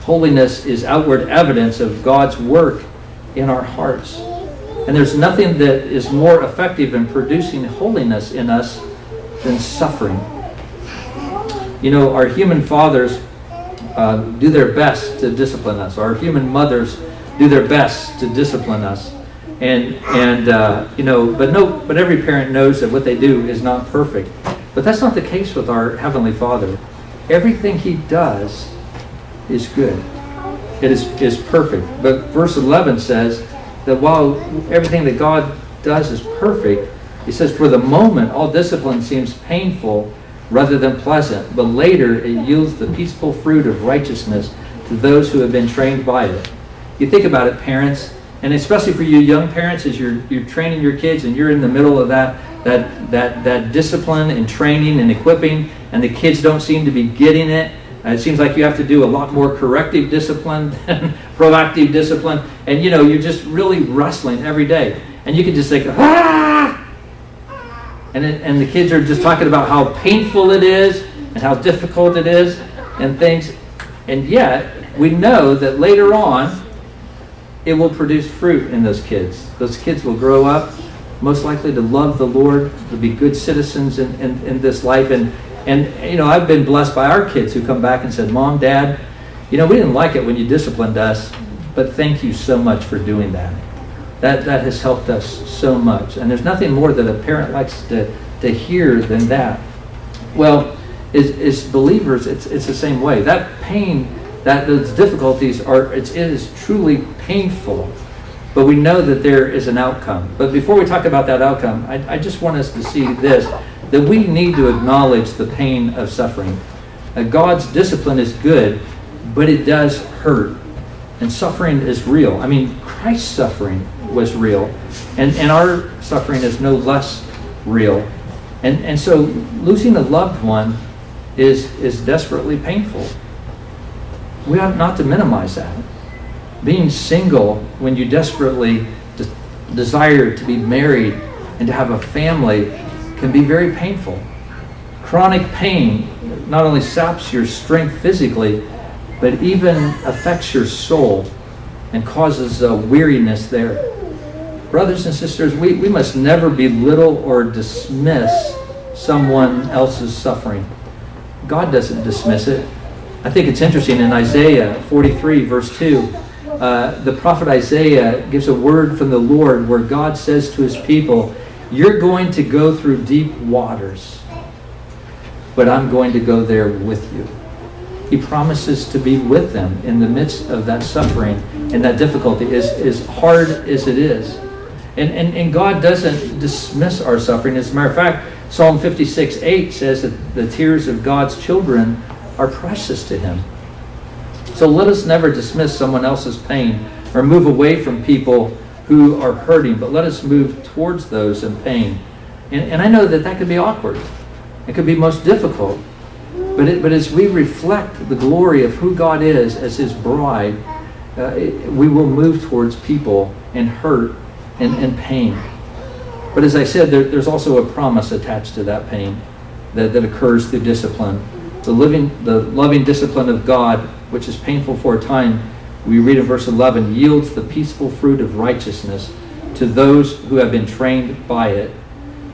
[0.00, 2.82] Holiness is outward evidence of God's work
[3.36, 4.16] in our hearts.
[4.16, 8.80] And there's nothing that is more effective in producing holiness in us
[9.44, 10.18] than suffering.
[11.82, 13.22] You know, our human fathers
[13.94, 15.98] uh, do their best to discipline us.
[15.98, 16.96] Our human mothers
[17.38, 19.17] do their best to discipline us
[19.60, 23.46] and and uh, you know, but no, but every parent knows that what they do
[23.48, 24.30] is not perfect.
[24.74, 26.78] But that's not the case with our heavenly Father.
[27.28, 28.72] Everything He does
[29.48, 30.02] is good.
[30.82, 31.86] It is is perfect.
[32.02, 33.46] But verse eleven says
[33.84, 34.36] that while
[34.70, 36.92] everything that God does is perfect,
[37.24, 40.12] He says, for the moment, all discipline seems painful
[40.50, 44.54] rather than pleasant, but later it yields the peaceful fruit of righteousness
[44.86, 46.50] to those who have been trained by it.
[46.98, 50.80] You think about it, parents and especially for you young parents as you're you're training
[50.80, 55.00] your kids and you're in the middle of that that that that discipline and training
[55.00, 57.72] and equipping and the kids don't seem to be getting it
[58.04, 61.92] uh, it seems like you have to do a lot more corrective discipline than proactive
[61.92, 62.40] discipline.
[62.66, 65.02] And you know you're just really wrestling every day.
[65.26, 66.74] And you can just think ah!
[68.14, 71.02] And it, and the kids are just talking about how painful it is
[71.34, 72.58] and how difficult it is
[72.98, 73.52] and things.
[74.06, 76.64] And yet we know that later on
[77.68, 79.48] it will produce fruit in those kids.
[79.58, 80.72] Those kids will grow up
[81.20, 85.10] most likely to love the Lord, to be good citizens in, in, in this life.
[85.10, 85.32] And,
[85.66, 88.58] and, you know, I've been blessed by our kids who come back and said, Mom,
[88.58, 89.00] Dad,
[89.50, 91.32] you know, we didn't like it when you disciplined us,
[91.74, 93.52] but thank you so much for doing that.
[94.20, 96.16] That, that has helped us so much.
[96.16, 99.60] And there's nothing more that a parent likes to, to hear than that.
[100.34, 100.76] Well,
[101.14, 103.22] as, as believers, it's, it's the same way.
[103.22, 107.92] That pain that those difficulties are it is truly painful
[108.54, 110.28] but we know that there is an outcome.
[110.36, 113.46] But before we talk about that outcome I, I just want us to see this
[113.90, 116.58] that we need to acknowledge the pain of suffering.
[117.16, 118.80] Uh, god's discipline is good
[119.34, 120.56] but it does hurt.
[121.20, 122.40] And suffering is real.
[122.40, 124.66] I mean christ's suffering was real
[125.16, 127.24] and, and our suffering is no less
[127.66, 128.08] real.
[128.62, 129.16] And, and so
[129.62, 130.76] losing a loved one
[131.36, 133.06] is, is desperately painful
[134.48, 135.84] we ought not to minimize that.
[136.64, 141.14] Being single when you desperately de- desire to be married
[141.58, 142.66] and to have a family
[143.18, 144.18] can be very painful.
[145.02, 146.08] Chronic pain
[146.50, 148.66] not only saps your strength physically,
[149.20, 151.26] but even affects your soul
[151.92, 153.84] and causes a weariness there.
[154.70, 158.54] Brothers and sisters, we, we must never belittle or dismiss
[158.94, 160.68] someone else's suffering.
[161.46, 162.68] God doesn't dismiss it.
[163.28, 165.98] I think it's interesting in Isaiah 43, verse 2,
[166.48, 170.78] uh, the prophet Isaiah gives a word from the Lord where God says to his
[170.78, 171.34] people,
[171.70, 174.22] You're going to go through deep waters,
[175.54, 177.28] but I'm going to go there with you.
[178.08, 181.36] He promises to be with them in the midst of that suffering
[181.70, 184.38] and that difficulty, as, as hard as it is.
[184.96, 187.58] And, and, and God doesn't dismiss our suffering.
[187.58, 192.02] As a matter of fact, Psalm 56 8 says that the tears of God's children
[192.38, 193.42] are precious to Him.
[194.54, 198.48] So let us never dismiss someone else's pain or move away from people
[198.86, 202.00] who are hurting, but let us move towards those in pain.
[202.50, 204.00] And, and I know that that could be awkward.
[204.66, 205.78] It could be most difficult.
[206.34, 210.56] But, it, but as we reflect the glory of who God is as His bride,
[211.16, 214.16] uh, it, we will move towards people and hurt
[214.58, 215.38] and, and pain.
[216.34, 219.20] But as I said, there, there's also a promise attached to that pain
[219.74, 221.24] that, that occurs through discipline.
[221.68, 225.42] The living, the loving discipline of God, which is painful for a time,
[225.86, 229.12] we read in verse 11, yields the peaceful fruit of righteousness
[229.56, 231.70] to those who have been trained by it.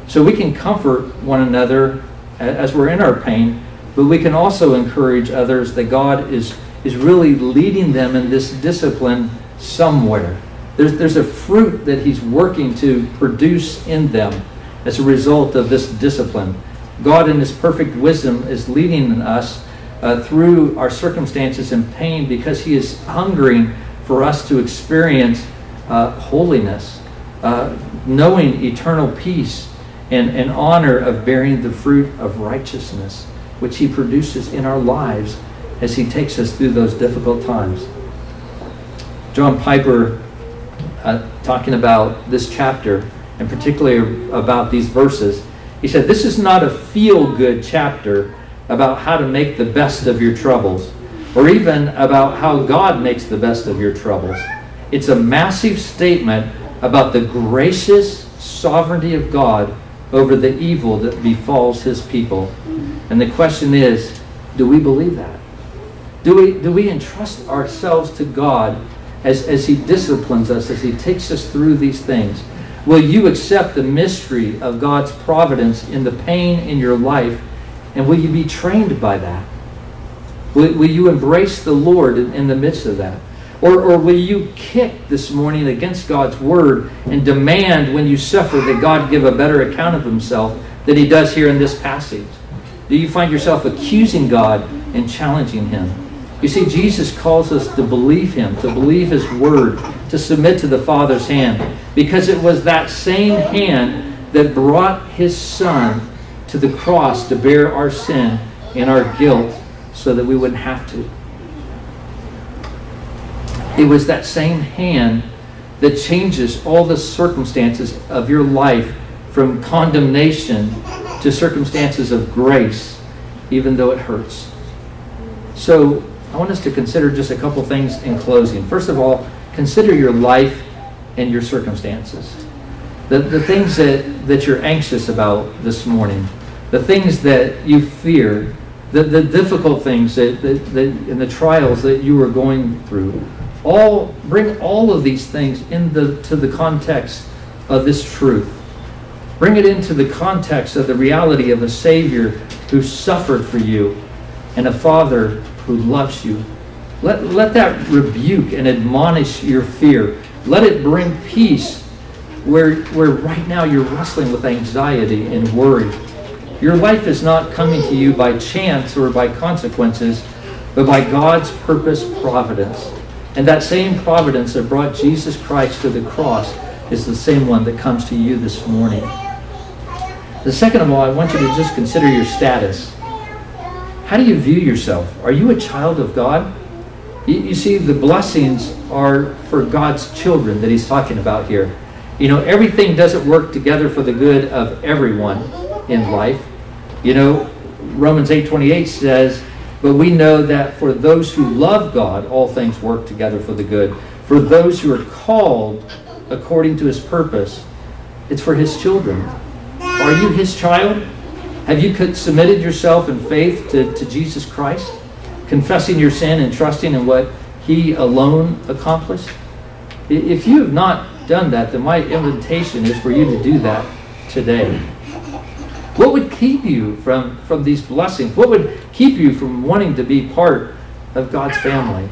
[0.07, 2.05] So we can comfort one another
[2.39, 3.65] as we're in our pain
[3.95, 8.53] but we can also encourage others that God is, is really leading them in this
[8.53, 10.41] discipline somewhere.
[10.77, 14.45] There's, there's a fruit that He's working to produce in them
[14.85, 16.61] as a result of this discipline.
[17.03, 19.65] God, in His perfect wisdom, is leading us
[20.03, 23.75] uh, through our circumstances and pain because He is hungering
[24.05, 25.47] for us to experience
[25.89, 27.01] uh, holiness,
[27.43, 27.77] uh,
[28.07, 29.71] knowing eternal peace,
[30.11, 33.25] and, and honor of bearing the fruit of righteousness
[33.61, 35.39] which He produces in our lives
[35.81, 37.87] as He takes us through those difficult times.
[39.33, 40.23] John Piper,
[41.03, 45.45] uh, talking about this chapter, and particularly about these verses,
[45.85, 48.35] he said, This is not a feel good chapter
[48.71, 50.91] about how to make the best of your troubles,
[51.37, 54.39] or even about how God makes the best of your troubles.
[54.93, 59.75] It's a massive statement about the gracious sovereignty of God
[60.11, 62.51] over the evil that befalls his people.
[63.11, 64.23] And the question is,
[64.57, 65.39] do we believe that?
[66.23, 68.83] Do we, do we entrust ourselves to God
[69.23, 72.43] as, as He disciplines us, as He takes us through these things?
[72.87, 77.41] Will you accept the mystery of God's providence in the pain in your life?
[77.95, 79.47] And will you be trained by that?
[80.55, 83.19] Will, will you embrace the Lord in, in the midst of that?
[83.63, 88.59] Or, or will you kick this morning against God's word and demand when you suffer
[88.59, 92.27] that God give a better account of himself than he does here in this passage?
[92.89, 94.63] Do you find yourself accusing God
[94.95, 95.91] and challenging Him?
[96.43, 99.79] You see, Jesus calls us to believe Him, to believe His Word,
[100.15, 105.37] to submit to the Father's hand, because it was that same hand that brought His
[105.37, 106.09] Son
[106.47, 108.39] to the cross to bear our sin
[108.77, 109.53] and our guilt
[109.93, 111.11] so that we wouldn't have to.
[113.77, 115.25] It was that same hand
[115.81, 118.95] that changes all the circumstances of your life
[119.33, 120.71] from condemnation
[121.23, 123.01] to circumstances of grace,
[123.51, 124.49] even though it hurts.
[125.57, 128.65] So, I want us to consider just a couple things in closing.
[128.69, 130.63] First of all, consider your life
[131.17, 132.45] and your circumstances.
[133.09, 136.27] The, the things that, that you're anxious about this morning,
[136.71, 138.57] the things that you fear,
[138.93, 143.23] the, the difficult things that, that, that, and the trials that you are going through.
[143.65, 147.27] All bring all of these things into the context
[147.69, 148.53] of this truth.
[149.39, 152.31] Bring it into the context of the reality of a Savior
[152.71, 154.01] who suffered for you
[154.57, 156.45] and a Father who loves you.
[157.05, 160.23] Let, let that rebuke and admonish your fear.
[160.47, 161.83] Let it bring peace
[162.47, 165.95] where, where right now you're wrestling with anxiety and worry.
[166.63, 170.27] Your life is not coming to you by chance or by consequences,
[170.75, 172.91] but by God's purpose providence.
[173.37, 176.57] And that same providence that brought Jesus Christ to the cross
[176.91, 179.03] is the same one that comes to you this morning.
[180.43, 182.95] The second of all, I want you to just consider your status.
[184.07, 185.23] How do you view yourself?
[185.23, 186.64] Are you a child of God?
[187.27, 191.75] You, you see, the blessings are for God's children that he's talking about here.
[192.19, 195.43] You know, everything doesn't work together for the good of everyone
[195.89, 196.41] in life.
[197.03, 197.51] You know,
[197.97, 199.43] Romans 8:28 says,
[199.83, 203.65] "But we know that for those who love God, all things work together for the
[203.65, 203.95] good.
[204.27, 205.83] For those who are called
[206.31, 207.63] according to his purpose,
[208.31, 209.25] it's for his children."
[209.81, 211.03] Are you his child?
[211.67, 214.93] Have you submitted yourself in faith to, to Jesus Christ,
[215.49, 217.29] confessing your sin and trusting in what
[217.67, 219.29] he alone accomplished?
[220.09, 223.85] If you have not done that, then my invitation is for you to do that
[224.29, 224.79] today.
[225.97, 228.37] What would keep you from, from these blessings?
[228.37, 230.75] What would keep you from wanting to be part
[231.15, 232.09] of God's family?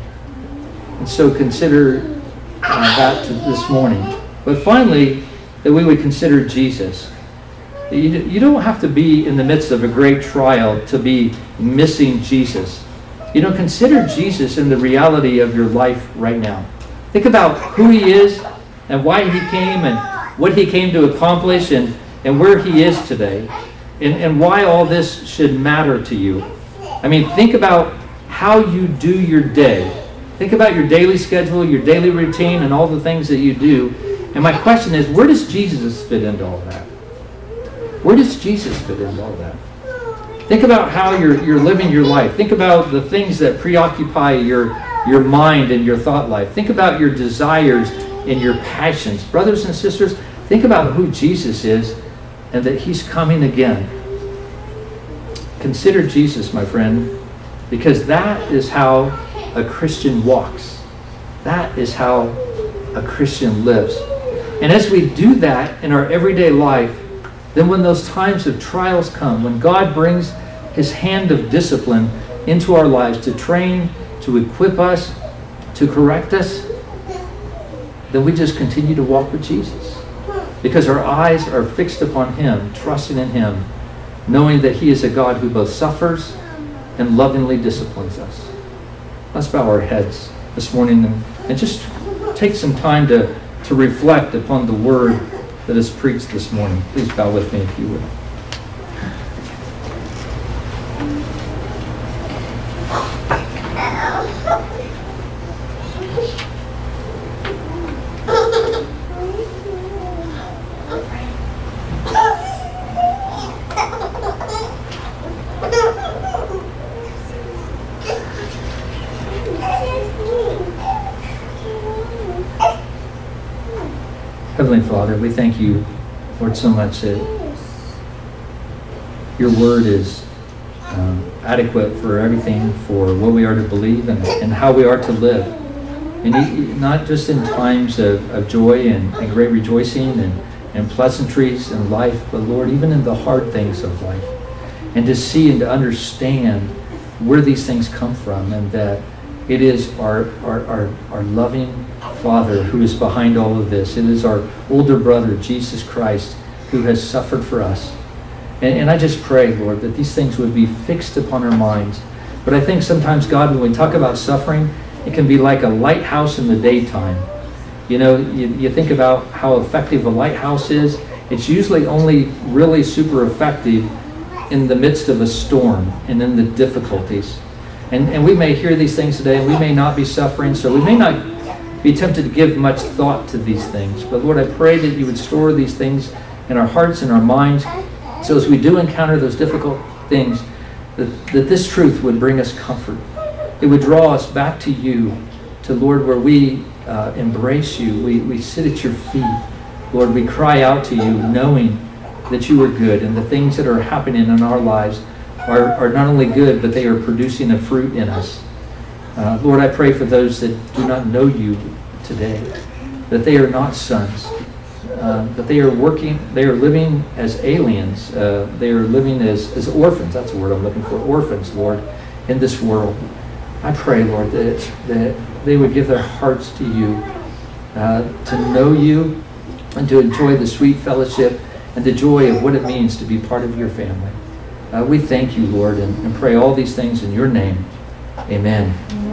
[0.99, 2.21] And so consider
[2.63, 4.21] uh, that this morning.
[4.45, 5.25] But finally,
[5.65, 7.13] that we would consider Jesus.
[7.91, 11.35] You, you don't have to be in the midst of a great trial to be
[11.59, 12.85] missing Jesus.
[13.35, 16.65] You know, consider Jesus in the reality of your life right now.
[17.13, 18.43] Think about who he is
[18.89, 19.99] and why he came and
[20.39, 23.49] what he came to accomplish and, and where he is today
[24.01, 26.45] and, and why all this should matter to you.
[27.03, 27.95] I mean, think about
[28.29, 29.99] how you do your day.
[30.39, 33.95] Think about your daily schedule, your daily routine, and all the things that you do.
[34.35, 36.83] And my question is, where does Jesus fit into all that?
[38.03, 39.55] Where does Jesus fit into all that?
[40.49, 42.35] Think about how you're, you're living your life.
[42.35, 44.77] Think about the things that preoccupy your,
[45.07, 46.53] your mind and your thought life.
[46.53, 49.25] Think about your desires and your passions.
[49.25, 50.19] Brothers and sisters,
[50.49, 51.99] think about who Jesus is
[52.53, 53.89] and that he's coming again.
[55.61, 57.19] Consider Jesus, my friend,
[57.71, 59.05] because that is how
[59.55, 60.83] a Christian walks.
[61.45, 62.29] That is how
[62.95, 63.97] a Christian lives.
[64.61, 67.02] And as we do that in our everyday life,
[67.55, 70.33] then when those times of trials come, when God brings
[70.75, 72.11] his hand of discipline
[72.47, 73.91] into our lives to train,
[74.23, 75.15] to equip us,
[75.75, 76.67] to correct us,
[78.11, 79.99] then we just continue to walk with Jesus.
[80.63, 83.65] Because our eyes are fixed upon him, trusting in him,
[84.29, 86.37] knowing that he is a God who both suffers
[86.99, 88.49] and lovingly disciplines us.
[89.35, 91.87] Let's bow our heads this morning and, just
[92.37, 95.21] take some time to, to reflect upon the word
[95.73, 96.83] that is preached this morning.
[96.93, 98.03] Please bow with me if you would.
[124.63, 125.85] Heavenly Father, we thank you,
[126.53, 127.17] Lord, so much that
[129.39, 130.23] your word is
[130.89, 134.99] um, adequate for everything, for what we are to believe and, and how we are
[134.99, 135.47] to live.
[136.27, 140.43] And not just in times of, of joy and, and great rejoicing and,
[140.75, 144.25] and pleasantries in life, but Lord, even in the hard things of life.
[144.95, 146.69] And to see and to understand
[147.27, 149.03] where these things come from and that
[149.49, 151.87] it is our, our, our, our loving
[152.23, 153.97] Father who is behind all of this.
[153.97, 156.37] It is our older brother, Jesus Christ,
[156.73, 157.95] who has suffered for us.
[158.63, 162.01] And, and I just pray, Lord, that these things would be fixed upon our minds.
[162.45, 164.73] But I think sometimes, God, when we talk about suffering,
[165.07, 167.23] it can be like a lighthouse in the daytime.
[167.89, 170.99] You know, you, you think about how effective a lighthouse is.
[171.31, 173.89] It's usually only really super effective
[174.51, 177.39] in the midst of a storm and in the difficulties.
[177.91, 180.73] And, and we may hear these things today, and we may not be suffering, so
[180.73, 184.05] we may not be tempted to give much thought to these things.
[184.05, 186.15] But Lord, I pray that you would store these things
[186.49, 187.65] in our hearts and our minds,
[188.27, 190.43] so as we do encounter those difficult things,
[190.97, 192.99] that, that this truth would bring us comfort.
[193.61, 195.17] It would draw us back to you,
[195.65, 198.05] to Lord, where we uh, embrace you.
[198.05, 199.25] We, we sit at your feet.
[199.93, 201.79] Lord, we cry out to you, knowing
[202.31, 205.03] that you are good and the things that are happening in our lives
[205.39, 208.43] are, are not only good, but they are producing a fruit in us.
[209.17, 211.59] Uh, Lord, I pray for those that do not know you
[212.05, 212.39] today,
[213.11, 214.27] that they are not sons,
[215.03, 219.53] uh, that they are working, they are living as aliens, uh, they are living as,
[219.57, 220.15] as orphans.
[220.15, 221.83] That's the word I'm looking for, orphans, Lord,
[222.29, 222.97] in this world.
[223.65, 227.03] I pray, Lord, that, that they would give their hearts to you,
[227.75, 229.21] uh, to know you,
[229.75, 231.41] and to enjoy the sweet fellowship
[231.75, 234.13] and the joy of what it means to be part of your family.
[234.73, 237.65] Uh, we thank you, Lord, and, and, pray all these things in your name.
[238.31, 238.73] Amen.
[238.91, 239.12] Amen.